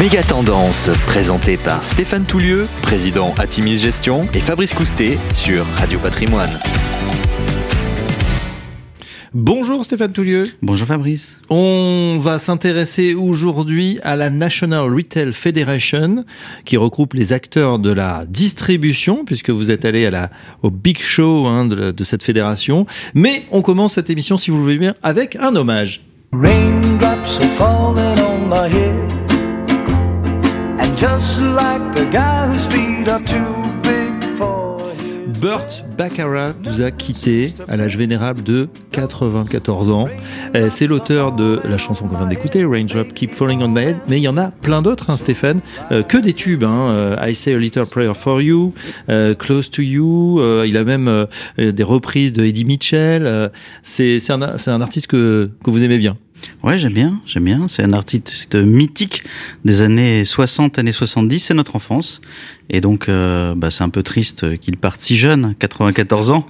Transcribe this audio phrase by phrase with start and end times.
[0.00, 6.52] Méga Tendance, présenté par Stéphane Toulieu, président Atimis Gestion, et Fabrice Coustet sur Radio Patrimoine.
[9.34, 10.44] Bonjour Stéphane Toulieu.
[10.62, 11.40] Bonjour Fabrice.
[11.50, 16.24] On va s'intéresser aujourd'hui à la National Retail Federation
[16.64, 20.30] qui regroupe les acteurs de la distribution puisque vous êtes allé à la,
[20.62, 22.86] au Big Show hein, de, de cette fédération.
[23.14, 26.02] Mais on commence cette émission, si vous le voulez bien, avec un hommage.
[26.32, 29.17] Raindrops are falling on my head
[30.98, 34.80] just like the guy whose feet are too big for
[35.40, 40.08] Burt Baccarat nous a quitté à l'âge vénérable de 94 ans.
[40.56, 43.96] Euh, c'est l'auteur de la chanson qu'on vient d'écouter, Raindrop Keep Falling on My Head,
[44.08, 45.60] mais il y en a plein d'autres, hein, Stéphane,
[45.92, 46.64] euh, que des tubes.
[46.64, 46.90] Hein.
[46.90, 48.74] Euh, I Say a Little Prayer for You,
[49.38, 50.40] Close to You.
[50.64, 51.26] il a même
[51.56, 53.52] des reprises de Eddie Mitchell.
[53.82, 56.16] c'est un, un artiste que, que vous aimez bien.
[56.62, 57.68] Ouais, j'aime bien, j'aime bien.
[57.68, 59.22] C'est un artiste mythique
[59.64, 62.20] des années 60, années 70, c'est notre enfance.
[62.70, 66.46] Et donc, euh, bah, c'est un peu triste qu'il parte si jeune, 94 ans,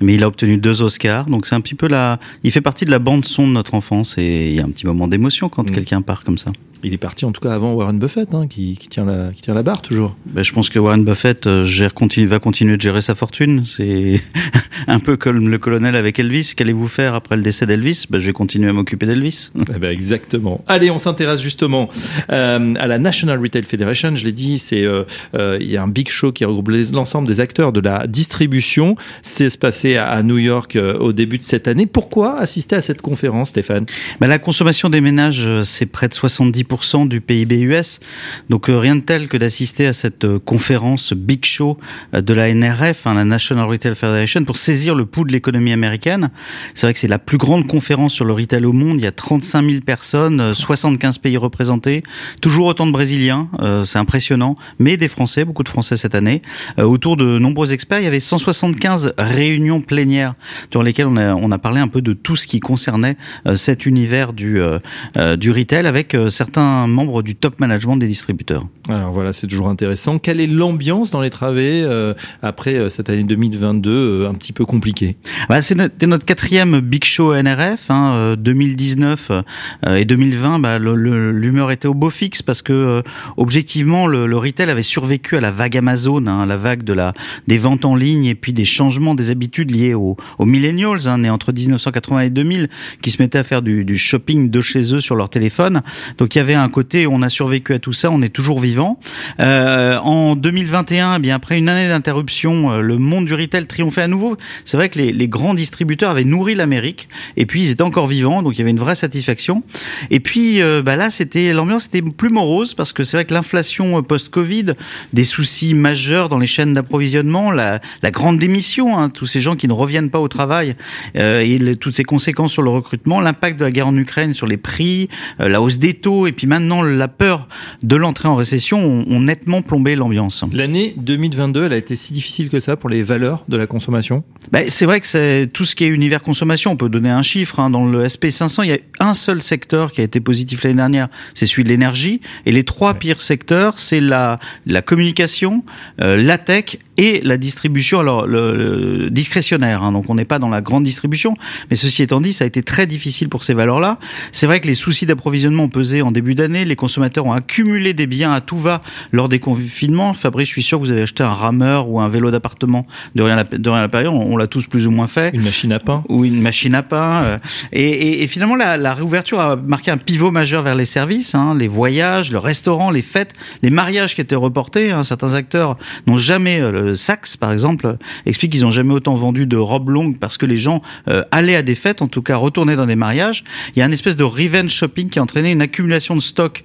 [0.00, 1.26] mais il a obtenu deux Oscars.
[1.26, 2.18] Donc, c'est un petit peu la.
[2.42, 4.70] Il fait partie de la bande son de notre enfance et il y a un
[4.70, 5.72] petit moment d'émotion quand mm.
[5.72, 6.52] quelqu'un part comme ça.
[6.82, 9.42] Il est parti en tout cas avant Warren Buffett, hein, qui, qui, tient la, qui
[9.42, 10.16] tient la barre toujours.
[10.26, 13.64] Ben, je pense que Warren Buffett euh, gère, continue, va continuer de gérer sa fortune.
[13.66, 14.20] C'est
[14.86, 16.54] un peu comme le colonel avec Elvis.
[16.56, 18.06] Qu'allez-vous faire après le décès d'Elvis?
[18.08, 19.50] Ben, Je vais continuer à m'occuper d'Elvis.
[19.72, 20.64] Eh ben, exactement.
[20.66, 21.90] Allez, on s'intéresse justement
[22.30, 24.16] euh, à la National Retail Federation.
[24.16, 27.28] Je l'ai dit, c'est euh, euh il y a un big show qui regroupe l'ensemble
[27.28, 28.96] des acteurs de la distribution.
[29.22, 31.86] C'est se passé à, New York au début de cette année.
[31.86, 33.86] Pourquoi assister à cette conférence, Stéphane?
[34.20, 36.64] La consommation des ménages, c'est près de 70
[37.08, 38.00] du PIB US.
[38.48, 41.78] Donc euh, rien de tel que d'assister à cette euh, conférence Big Show
[42.14, 45.72] euh, de la NRF, hein, la National Retail Federation, pour saisir le pouls de l'économie
[45.72, 46.30] américaine.
[46.74, 49.00] C'est vrai que c'est la plus grande conférence sur le retail au monde.
[49.00, 52.04] Il y a 35 000 personnes, 75 pays représentés,
[52.40, 53.48] toujours autant de Brésiliens,
[53.84, 56.42] c'est impressionnant, mais des Français, beaucoup de Français cette année.
[56.78, 60.34] autour de nombreux experts, il y avait 175 réunions plénières
[60.70, 63.16] durant lesquelles on a, parlé un peu de tout ce qui concernait
[63.54, 64.60] cet univers du,
[65.38, 68.64] du retail avec certains membre du top management des distributeurs.
[68.88, 70.18] Alors voilà, c'est toujours intéressant.
[70.18, 74.52] Quelle est l'ambiance dans les travées euh, après euh, cette année 2022 euh, un petit
[74.52, 75.16] peu compliquée?
[75.48, 77.90] Bah, C'était notre, quatrième Big Show NRF.
[77.90, 79.30] Hein, 2019
[79.96, 83.02] et 2020, bah, l'humeur était au beau fixe parce que
[83.36, 87.12] objectivement, le, retail avait survécu à la vague Amazon, hein, la vague de la,
[87.46, 91.18] des ventes en ligne et puis des changements des habitudes liés aux, aux millennials, hein,
[91.18, 92.68] nés entre 1980 et 2000,
[93.02, 95.82] qui se mettaient à faire du, du shopping de chez eux sur leur téléphone.
[96.18, 98.60] Donc il y avait un côté, on a survécu à tout ça, on est toujours
[98.60, 98.98] vivant.
[99.38, 104.02] Euh, en 2021, eh bien après une année d'interruption, euh, le monde du retail triomphait
[104.02, 104.36] à nouveau.
[104.64, 108.42] C'est vrai que les, grands distributeurs avaient nourri l'Amérique, et puis ils étaient encore vivants,
[108.42, 109.60] donc il y avait une vraie satisfaction.
[110.10, 113.34] Et puis euh, bah là, c'était l'ambiance était plus morose parce que c'est vrai que
[113.34, 114.74] l'inflation post-Covid,
[115.12, 119.68] des soucis majeurs dans les chaînes d'approvisionnement, la, grande démission, hein, tous ces gens qui
[119.68, 120.74] ne reviennent pas au travail,
[121.14, 124.56] et toutes ces conséquences sur le recrutement, l'impact de la guerre en Ukraine sur les
[124.56, 127.48] prix, la hausse des taux, et puis maintenant la peur
[127.82, 130.44] de l'entrée en récession ont, nettement plombé l'ambiance.
[130.52, 134.24] L'année 2022, elle a été si difficile que ça pour les valeurs de la consommation?
[134.50, 136.72] Ben, C'est vrai que c'est tout ce qui est univers consommation.
[136.72, 137.60] On peut donner un chiffre.
[137.60, 137.70] Hein.
[137.70, 141.08] Dans le SP500, il y a un seul secteur qui a été positif l'année dernière,
[141.34, 142.20] c'est celui de l'énergie.
[142.46, 145.64] Et les trois pires secteurs, c'est la, la communication,
[146.00, 149.82] euh, la tech et la distribution, alors le, discrétionnaire.
[149.82, 151.34] Hein, donc on n'est pas dans la grande distribution,
[151.70, 153.98] mais ceci étant dit, ça a été très difficile pour ces valeurs-là.
[154.32, 156.66] C'est vrai que les soucis d'approvisionnement ont pesé en début d'année.
[156.66, 160.12] Les consommateurs ont accumulé des biens à tout va lors des confinements.
[160.12, 163.22] Fabrice, je suis sûr que vous avez acheté un rameur ou un vélo d'appartement de
[163.22, 164.12] rien, de rien à la période.
[164.14, 165.34] On, l'a tous plus ou moins fait.
[165.34, 166.04] Une machine à pain.
[166.10, 167.22] Ou une machine à pain.
[167.22, 167.38] Euh,
[167.72, 171.34] et, et, et, finalement, la, la, réouverture a marqué un pivot majeur vers les services,
[171.34, 173.32] hein, les voyages, le restaurant, les fêtes,
[173.62, 174.90] les mariages qui étaient reportés.
[174.90, 175.02] Hein.
[175.02, 177.96] Certains acteurs n'ont jamais euh, Saks, par exemple,
[178.26, 181.56] explique qu'ils n'ont jamais autant vendu de robes longues parce que les gens euh, allaient
[181.56, 183.44] à des fêtes, en tout cas retournaient dans des mariages.
[183.74, 186.64] Il y a une espèce de revenge shopping qui a entraîné une accumulation de stock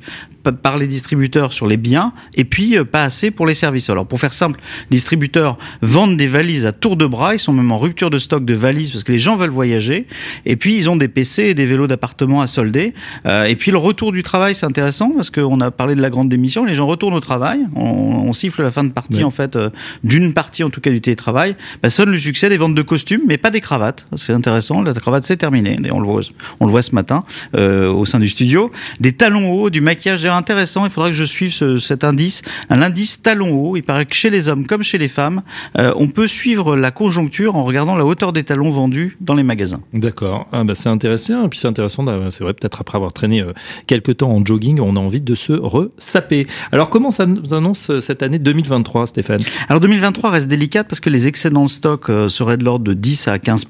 [0.51, 3.89] par les distributeurs sur les biens et puis euh, pas assez pour les services.
[3.89, 4.59] Alors pour faire simple,
[4.89, 8.19] les distributeurs vendent des valises à tour de bras, ils sont même en rupture de
[8.19, 10.05] stock de valises parce que les gens veulent voyager
[10.45, 12.93] et puis ils ont des PC et des vélos d'appartement à solder.
[13.25, 16.09] Euh, et puis le retour du travail, c'est intéressant parce qu'on a parlé de la
[16.09, 19.57] grande démission, les gens retournent au travail, on, siffle la fin de partie en fait
[20.05, 23.21] d'une partie en tout cas du télétravail, bah, sonne le succès des ventes de costumes,
[23.27, 24.07] mais pas des cravates.
[24.15, 25.77] C'est intéressant, la cravate c'est terminé.
[25.91, 26.21] On le voit,
[26.59, 27.25] on le voit ce matin
[27.55, 28.71] euh, au sein du studio.
[28.99, 30.85] Des talons hauts, du maquillage intéressant.
[30.85, 33.75] Il faudra que je suive ce, cet indice, un indice talon haut.
[33.75, 35.41] Il paraît que chez les hommes comme chez les femmes,
[35.77, 39.43] euh, on peut suivre la conjoncture en regardant la hauteur des talons vendus dans les
[39.43, 39.81] magasins.
[39.93, 40.47] D'accord.
[40.51, 41.45] Ah bah c'est intéressant.
[41.45, 43.53] Et puis c'est intéressant, c'est vrai, peut-être après avoir traîné euh,
[43.87, 46.45] quelques temps en jogging, on a envie de se ressaper.
[46.71, 49.41] Alors comment ça nous annonce cette année 2023, Stéphane?
[49.67, 49.94] Alors 2023
[50.29, 53.39] reste délicate parce que les excédents de stock euh, seraient de l'ordre de 10 à
[53.39, 53.65] 15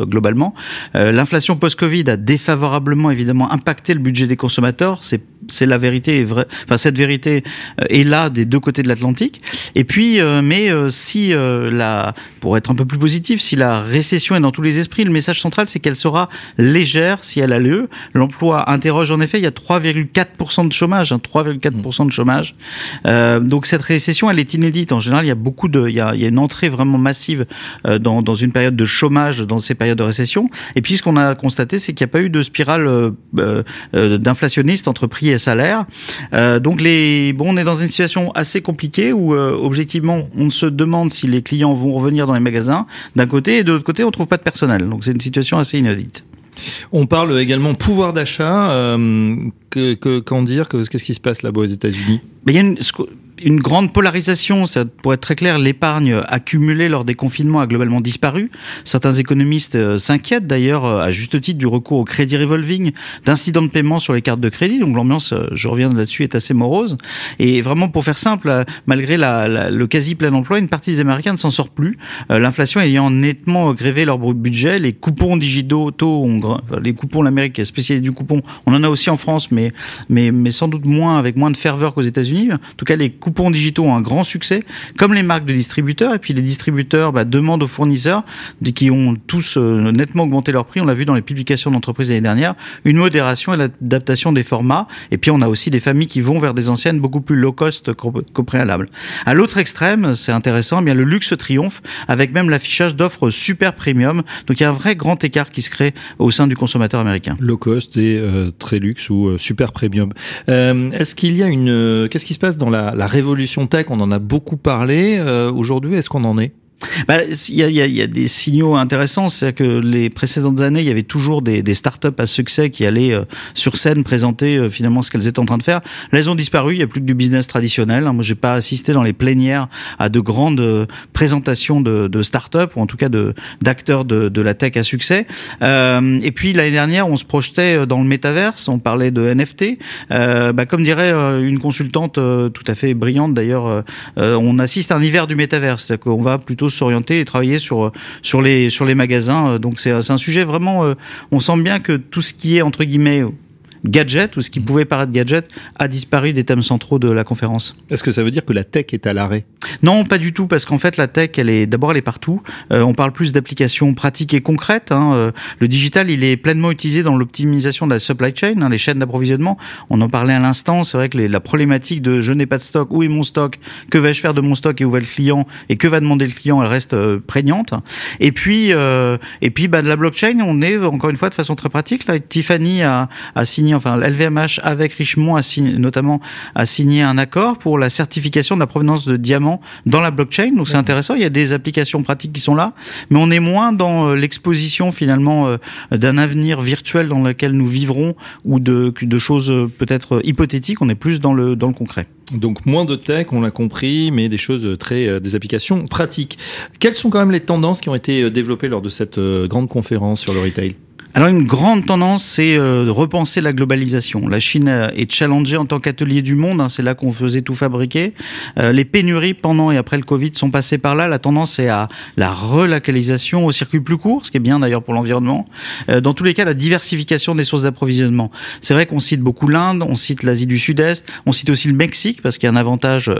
[0.00, 0.54] globalement.
[0.94, 5.04] L'inflation post-Covid a défavorablement évidemment impacté le budget des consommateurs.
[5.48, 6.26] C'est la vérité.
[6.64, 7.42] Enfin, cette vérité
[7.88, 9.40] est là des deux côtés de l'Atlantique.
[9.74, 14.40] Et puis, mais si la, pour être un peu plus positif, si la récession est
[14.40, 16.28] dans tous les esprits, le message central c'est qu'elle sera
[16.58, 17.88] légère si elle a lieu.
[18.14, 22.54] L'emploi interroge en effet, il y a 3,4% de chômage, 3,4% hein, de chômage.
[23.06, 24.92] Euh, donc cette récession, elle est inédite.
[24.92, 26.68] En général, il y a beaucoup de, il y a, il y a une entrée
[26.68, 27.46] vraiment massive
[27.86, 30.48] euh, dans, dans une période de chômage, dans ces périodes de récession.
[30.74, 33.10] Et puis ce qu'on a constaté, c'est qu'il n'y a pas eu de spirale euh,
[33.94, 35.84] euh, d'inflationniste entre prix et salaire.
[36.32, 40.66] Euh, donc les, bon, on est dans une situation assez compliquée où objectivement, on se
[40.66, 44.04] demande si les clients vont revenir dans les magasins d'un côté et de l'autre côté,
[44.04, 44.88] on trouve pas de personnel.
[44.88, 46.24] Donc c'est une situation assez inédite.
[46.92, 48.70] On parle également pouvoir d'achat.
[48.70, 49.36] Euh,
[49.70, 52.20] que, qu'en dire Qu'est-ce qui se passe là-bas aux États-Unis?
[52.46, 52.78] Il y a une,
[53.42, 54.66] une grande polarisation.
[54.66, 58.50] Ça, pour être très clair, l'épargne accumulée lors des confinements a globalement disparu.
[58.84, 62.92] Certains économistes euh, s'inquiètent d'ailleurs, euh, à juste titre, du recours au crédit revolving,
[63.24, 64.78] d'incidents de paiement sur les cartes de crédit.
[64.78, 66.96] Donc l'ambiance, euh, je reviens là-dessus, est assez morose.
[67.38, 71.32] Et vraiment, pour faire simple, malgré la, le quasi plein emploi, une partie des Américains
[71.32, 71.98] ne s'en sort plus.
[72.28, 78.12] L'inflation ayant nettement grévé leur budget, les coupons digitaux, ont, les coupons, l'Amérique spécialiste du
[78.12, 79.72] coupon, on en a aussi en France, mais,
[80.08, 82.52] mais, mais sans doute moins, avec moins de ferveur qu'aux États-Unis.
[82.52, 84.62] En tout cas, les coupons digitaux ont un grand succès,
[84.96, 86.14] comme les marques de distributeurs.
[86.14, 88.22] Et puis les distributeurs bah, demandent aux fournisseurs,
[88.72, 92.10] qui ont tous euh, nettement augmenté leur prix, on l'a vu dans les publications d'entreprises
[92.10, 94.86] l'année dernière, une modération et l'adaptation des formats.
[95.10, 97.50] Et puis on a aussi des familles qui vont vers des anciennes beaucoup plus low
[97.50, 98.88] cost qu'au préalable.
[99.24, 103.74] À l'autre extrême, c'est intéressant, eh bien le luxe triomphe, avec même l'affichage d'offres super
[103.74, 104.22] premium.
[104.46, 107.00] Donc il y a un vrai grand écart qui se crée au sein du consommateur
[107.00, 107.36] américain.
[107.40, 110.12] Low cost et euh, très luxe ou euh, super premium.
[110.46, 112.06] Est-ce qu'il y a une...
[112.08, 115.16] Qu'est-ce qui se passe dans la, la révolution tech, on en a beaucoup parlé.
[115.18, 116.52] Euh, aujourd'hui, est-ce qu'on en est?
[117.08, 120.60] Bah, il y, a, y, a, y, a, des signaux intéressants, c'est que les précédentes
[120.60, 123.24] années, il y avait toujours des, des startups à succès qui allaient euh,
[123.54, 125.80] sur scène présenter euh, finalement ce qu'elles étaient en train de faire.
[126.12, 126.74] Là, elles ont disparu.
[126.74, 128.06] Il y a plus que du business traditionnel.
[128.06, 128.12] Hein.
[128.12, 129.68] Moi, j'ai pas assisté dans les plénières
[129.98, 134.28] à de grandes euh, présentations de, de startups ou en tout cas de d'acteurs de,
[134.28, 135.26] de, la tech à succès.
[135.62, 138.68] et puis l'année dernière, on se projetait dans le métaverse.
[138.68, 139.78] On parlait de NFT.
[140.10, 143.84] Bah, comme dirait une consultante tout à fait brillante d'ailleurs,
[144.16, 147.92] on assiste à un hiver du métaverse, c'est-à-dire qu'on va plutôt s'orienter et travailler sur
[148.22, 149.58] sur les sur les magasins.
[149.58, 150.84] Donc c'est un sujet vraiment.
[150.84, 150.94] Euh,
[151.32, 153.24] on sent bien que tout ce qui est entre guillemets
[153.88, 154.64] gadget ou ce qui mm.
[154.64, 155.48] pouvait paraître gadget
[155.78, 157.76] a disparu des thèmes centraux de la conférence.
[157.90, 159.44] Est-ce que ça veut dire que la tech est à l'arrêt?
[159.82, 162.42] Non, pas du tout, parce qu'en fait la tech, elle est d'abord elle est partout.
[162.72, 164.92] Euh, on parle plus d'applications pratiques et concrètes.
[164.92, 165.12] Hein.
[165.14, 168.78] Euh, le digital, il est pleinement utilisé dans l'optimisation de la supply chain, hein, les
[168.78, 169.56] chaînes d'approvisionnement.
[169.90, 170.84] On en parlait à l'instant.
[170.84, 173.22] C'est vrai que les, la problématique de je n'ai pas de stock, où est mon
[173.22, 173.58] stock,
[173.90, 176.26] que vais-je faire de mon stock et où va le client et que va demander
[176.26, 177.72] le client, elle reste euh, prégnante.
[178.20, 178.72] Et puis
[179.40, 182.06] et puis bah, de la blockchain, on est encore une fois de façon très pratique.
[182.06, 186.20] Là, Tiffany a, a signé enfin LVMH avec Richemont a signé, notamment
[186.54, 190.52] a signé un accord pour la certification de la provenance de diamants dans la blockchain.
[190.56, 191.14] Donc c'est intéressant.
[191.14, 192.72] Il y a des applications pratiques qui sont là,
[193.10, 195.56] mais on est moins dans euh, l'exposition finalement euh,
[195.90, 198.14] d'un avenir virtuel dans lequel nous vivrons
[198.44, 200.82] ou de, de choses euh, peut-être hypothétiques.
[200.82, 202.06] On est plus dans le dans le concret.
[202.32, 206.38] Donc moins de tech, on l'a compris, mais des choses très, des applications pratiques.
[206.80, 210.20] Quelles sont quand même les tendances qui ont été développées lors de cette grande conférence
[210.20, 210.74] sur le retail?
[211.16, 214.28] Alors une grande tendance, c'est euh, de repenser la globalisation.
[214.28, 217.54] La Chine est challengée en tant qu'atelier du monde, hein, c'est là qu'on faisait tout
[217.54, 218.12] fabriquer.
[218.58, 221.08] Euh, les pénuries pendant et après le Covid sont passées par là.
[221.08, 224.82] La tendance est à la relocalisation au circuit plus court, ce qui est bien d'ailleurs
[224.82, 225.46] pour l'environnement.
[225.88, 228.30] Euh, dans tous les cas, la diversification des sources d'approvisionnement.
[228.60, 231.74] C'est vrai qu'on cite beaucoup l'Inde, on cite l'Asie du Sud-Est, on cite aussi le
[231.74, 233.10] Mexique parce qu'il y a un avantage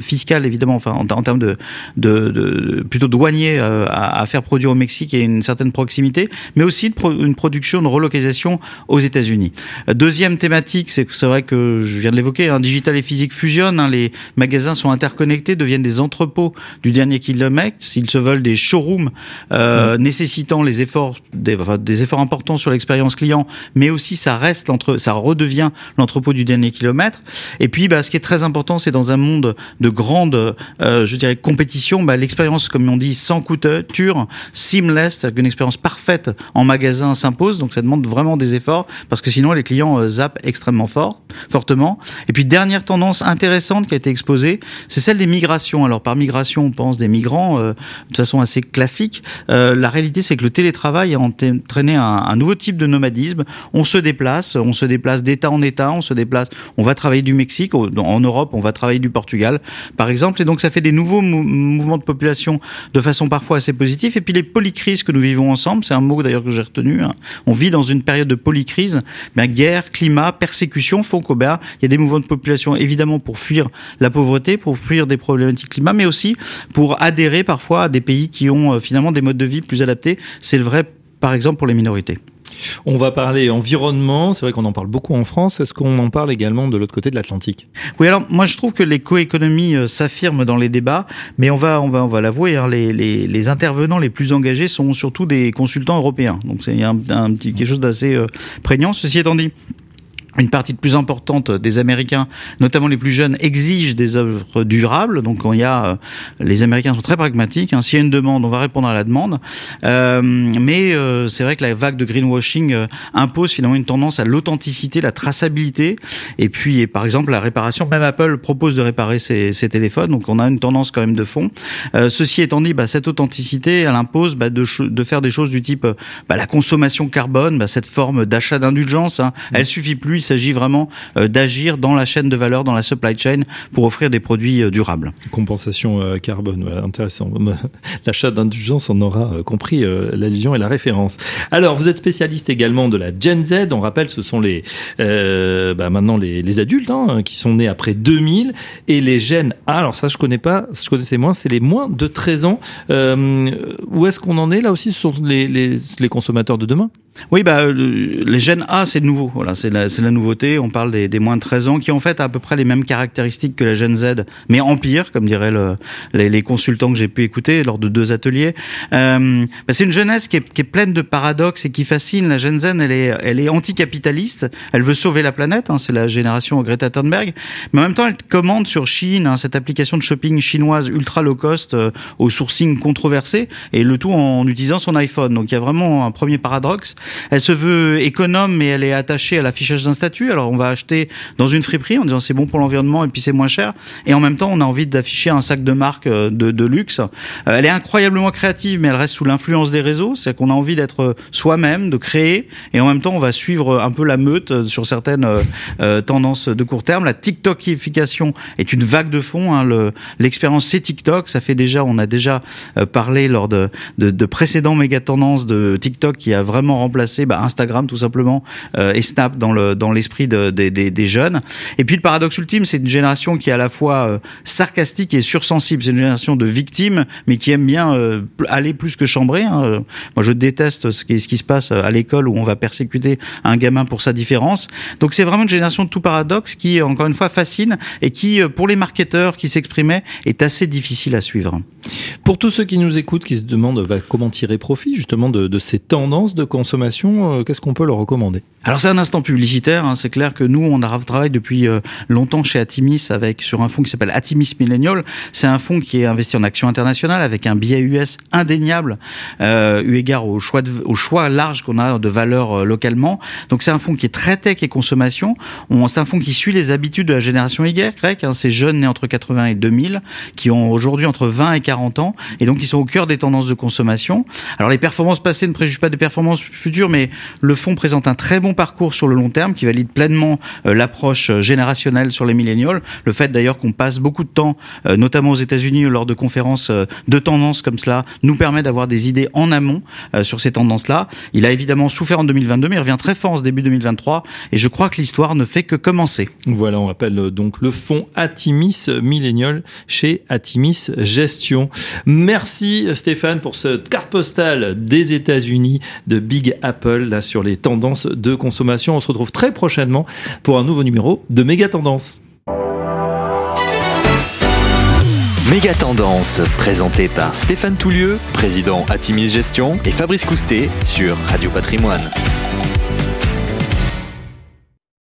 [0.00, 1.56] fiscal évidemment, enfin en, termes de,
[1.96, 6.64] de, de, plutôt douanier à, à, faire produire au Mexique et une certaine proximité, mais
[6.64, 8.58] aussi de une production, une relocalisation
[8.88, 9.52] aux États-Unis.
[9.94, 13.80] Deuxième thématique, c'est c'est vrai que je viens de l'évoquer, hein, digital et physique fusionnent,
[13.80, 18.56] hein, les magasins sont interconnectés, deviennent des entrepôts du dernier kilomètre, s'ils se veulent des
[18.56, 19.10] showrooms
[19.52, 24.36] euh, nécessitant les efforts, des, enfin, des efforts importants sur l'expérience client, mais aussi ça
[24.38, 27.22] reste l'entre, ça redevient l'entrepôt du dernier kilomètre.
[27.60, 31.06] Et puis, bah, ce qui est très important, c'est dans un monde de grande, euh,
[31.06, 36.64] je dirais, compétition, bah, l'expérience, comme on dit, sans couture, seamless, qu'une expérience parfaite en
[36.64, 37.58] magasin s'impose.
[37.58, 41.20] Donc, ça demande vraiment des efforts parce que sinon, les clients euh, zappent extrêmement fort,
[41.50, 41.98] fortement.
[42.28, 45.84] Et puis, dernière tendance intéressante qui a été exposée, c'est celle des migrations.
[45.84, 47.74] Alors, par migration, on pense des migrants euh,
[48.10, 49.22] de façon assez classique.
[49.50, 53.44] Euh, la réalité, c'est que le télétravail a entraîné un, nouveau type de nomadisme.
[53.72, 57.22] On se déplace, on se déplace d'État en État, on se déplace, on va travailler
[57.22, 59.60] du Mexique, en Europe, on va travailler du Portugal,
[59.96, 60.40] par exemple.
[60.42, 62.60] Et donc, ça fait des nouveaux mou- mouvements de population
[62.94, 64.16] de façon parfois assez positive.
[64.16, 67.00] Et puis, les polycrises que nous vivons ensemble, c'est un mot d'ailleurs que j'ai retenu.
[67.08, 67.14] Hein.
[67.46, 69.00] On vit dans une période de polycrise.
[69.36, 73.38] Ben, guerre, climat, persécution font qu'au il y a des mouvements de population évidemment pour
[73.38, 73.68] fuir
[74.00, 76.36] la pauvreté, pour fuir des problématiques climat, mais aussi
[76.72, 79.82] pour adhérer parfois à des pays qui ont euh, finalement des modes de vie plus
[79.82, 80.18] adaptés.
[80.40, 80.84] C'est le vrai,
[81.20, 82.18] par exemple, pour les minorités.
[82.86, 84.32] On va parler environnement.
[84.34, 85.60] C'est vrai qu'on en parle beaucoup en France.
[85.60, 87.68] Est-ce qu'on en parle également de l'autre côté de l'Atlantique?
[87.98, 91.06] Oui, alors moi je trouve que l'écoéconomie euh, s'affirme dans les débats,
[91.38, 94.92] mais on va, on va, on va l'avouer, hein, les, intervenants les plus engagés sont
[94.92, 96.38] surtout des consultants européens.
[96.44, 96.98] Donc c'est un,
[97.34, 98.26] quelque chose d'assez euh,
[98.62, 98.92] prégnant.
[98.92, 99.52] Ceci étant dit.
[100.38, 102.28] Une partie de plus importante des Américains,
[102.60, 105.22] notamment les plus jeunes, exigent des œuvres durables.
[105.22, 105.96] Donc, il y a, euh,
[106.40, 107.72] les Américains sont très pragmatiques.
[107.72, 107.80] Hein.
[107.80, 109.40] S'il y a une demande, on va répondre à la demande.
[109.84, 114.20] Euh, mais euh, c'est vrai que la vague de greenwashing euh, impose finalement une tendance
[114.20, 115.96] à l'authenticité, la traçabilité,
[116.38, 117.88] et puis, par exemple, la réparation.
[117.88, 121.24] Même Apple propose de réparer ses, téléphones, donc on a une tendance quand même de
[121.24, 121.50] fond.
[121.94, 125.50] Euh, ceci étant dit, bah, cette authenticité, elle impose bah, de, de faire des choses
[125.50, 125.86] du type
[126.28, 129.20] bah, la consommation carbone, bah, cette forme d'achat d'indulgence.
[129.20, 130.27] Hein, elle suffit plus.
[130.28, 133.84] Il s'agit vraiment euh, d'agir dans la chaîne de valeur, dans la supply chain, pour
[133.84, 135.14] offrir des produits euh, durables.
[135.30, 137.30] Compensation euh, carbone, voilà, intéressant.
[138.06, 139.82] L'achat d'indulgence, on aura compris
[140.12, 141.16] l'allusion et la référence.
[141.50, 143.68] Alors, vous êtes spécialiste également de la Gen Z.
[143.72, 144.64] On rappelle, ce sont les
[145.00, 148.52] euh, bah, maintenant les, les adultes hein, qui sont nés après 2000
[148.88, 149.78] et les Gen A.
[149.78, 151.32] Alors ça, je connais pas, je connaissais moins.
[151.32, 152.60] C'est les moins de 13 ans.
[152.90, 153.50] Euh,
[153.86, 154.92] où est-ce qu'on en est là aussi?
[154.92, 156.90] Ce sont les, les, les consommateurs de demain?
[157.30, 159.30] Oui, bah, euh, les gènes A, c'est nouveau.
[159.34, 160.58] Voilà, c'est la, la nouveauté.
[160.58, 162.56] On parle des, des moins de 13 ans qui, en fait, a à peu près
[162.56, 165.76] les mêmes caractéristiques que la gène Z, mais en pire, comme diraient le,
[166.12, 168.54] les, les consultants que j'ai pu écouter lors de deux ateliers.
[168.92, 172.28] Euh, bah, c'est une jeunesse qui est, qui est pleine de paradoxes et qui fascine.
[172.28, 174.46] La gène Z, elle est, elle est anticapitaliste.
[174.72, 175.70] Elle veut sauver la planète.
[175.70, 177.34] Hein, c'est la génération Greta Thunberg.
[177.72, 181.22] Mais en même temps, elle commande sur Chine, hein, cette application de shopping chinoise ultra
[181.22, 185.34] low cost euh, au sourcing controversé, et le tout en utilisant son iPhone.
[185.34, 186.94] Donc il y a vraiment un premier paradoxe.
[187.30, 190.32] Elle se veut économe, mais elle est attachée à l'affichage d'un statut.
[190.32, 193.20] Alors on va acheter dans une friperie en disant c'est bon pour l'environnement et puis
[193.20, 193.72] c'est moins cher.
[194.06, 197.00] Et en même temps, on a envie d'afficher un sac de marque euh, de, luxe.
[197.00, 197.06] Euh,
[197.46, 200.14] Elle est incroyablement créative, mais elle reste sous l'influence des réseaux.
[200.14, 203.80] C'est qu'on a envie d'être soi-même, de créer, et en même temps, on va suivre
[203.80, 205.42] un peu la meute euh, sur certaines euh,
[205.80, 207.04] euh, tendances de court terme.
[207.04, 209.52] La TikTokification est une vague de fond.
[209.54, 209.64] Hein.
[209.64, 211.28] Le- L'expérience c'est TikTok.
[211.28, 212.42] Ça fait déjà, on a déjà
[212.76, 217.26] euh, parlé lors de, de, de précédents méga tendances de TikTok qui a vraiment remplacé
[217.26, 218.42] bah, Instagram tout simplement
[218.78, 221.40] euh, et Snap dans le dans l'esprit de- des- jeunes.
[221.78, 225.12] Et puis le paradoxe ultime, c'est une génération qui est à la fois euh, sarcastique
[225.14, 225.82] et sursensible.
[225.82, 229.42] C'est une génération de victimes, mais qui aime bien euh, aller plus que chambrer.
[229.44, 229.82] hein.
[230.16, 233.18] Moi, je déteste ce qui, ce qui se passe à l'école où on va persécuter
[233.44, 234.68] un gamin pour sa différence.
[235.00, 238.40] Donc c'est vraiment une génération de tout paradoxe qui, encore une fois, fascine et qui,
[238.56, 241.60] pour les marketeurs qui s'exprimaient, est assez difficile à suivre.
[242.24, 245.46] Pour tous ceux qui nous écoutent, qui se demandent bah, comment tirer profit justement de,
[245.48, 248.42] de ces tendances de consommation, euh, qu'est-ce qu'on peut leur recommander?
[248.64, 249.94] Alors c'est un instant publicitaire, hein.
[249.94, 253.68] c'est clair que nous on a travaillé depuis euh, longtemps chez Atimis avec sur un
[253.68, 255.04] fonds qui s'appelle Atimis Millennial.
[255.32, 258.98] C'est un fonds qui est investi en action internationale avec un biais US indéniable
[259.40, 263.20] euh, eu égard au choix de, au choix large qu'on a de valeurs euh, localement.
[263.48, 265.34] Donc c'est un fonds qui est très tech et consommation.
[265.70, 268.80] On- C'est un fonds qui suit les habitudes de la génération Y, hein, ces jeunes
[268.80, 270.02] nés entre 80 et 2000
[270.36, 271.77] qui ont aujourd'hui entre 20 et 40
[272.40, 274.24] et donc ils sont au cœur des tendances de consommation.
[274.58, 278.14] Alors les performances passées ne préjugent pas des performances futures, mais le fonds présente un
[278.14, 282.24] très bon parcours sur le long terme qui valide pleinement euh, l'approche euh, générationnelle sur
[282.24, 282.82] les millénials.
[283.04, 284.56] Le fait d'ailleurs qu'on passe beaucoup de temps,
[284.86, 289.08] euh, notamment aux États-Unis lors de conférences de tendances comme cela, nous permet d'avoir des
[289.08, 289.82] idées en amont
[290.22, 291.08] sur ces tendances-là.
[291.32, 294.22] Il a évidemment souffert en 2022, mais il revient très fort en ce début 2023,
[294.52, 296.28] et je crois que l'histoire ne fait que commencer.
[296.46, 301.57] Voilà, on appelle euh, donc le fonds Atimis Millennial chez Atimis Gestion.
[302.06, 308.06] Merci Stéphane pour cette carte postale des États-Unis de Big Apple là sur les tendances
[308.06, 308.96] de consommation.
[308.96, 310.06] On se retrouve très prochainement
[310.42, 312.20] pour un nouveau numéro de Méga Tendance.
[315.50, 322.02] Méga Tendance, présenté par Stéphane Toulieu, président Atimis Gestion, et Fabrice Coustet sur Radio Patrimoine.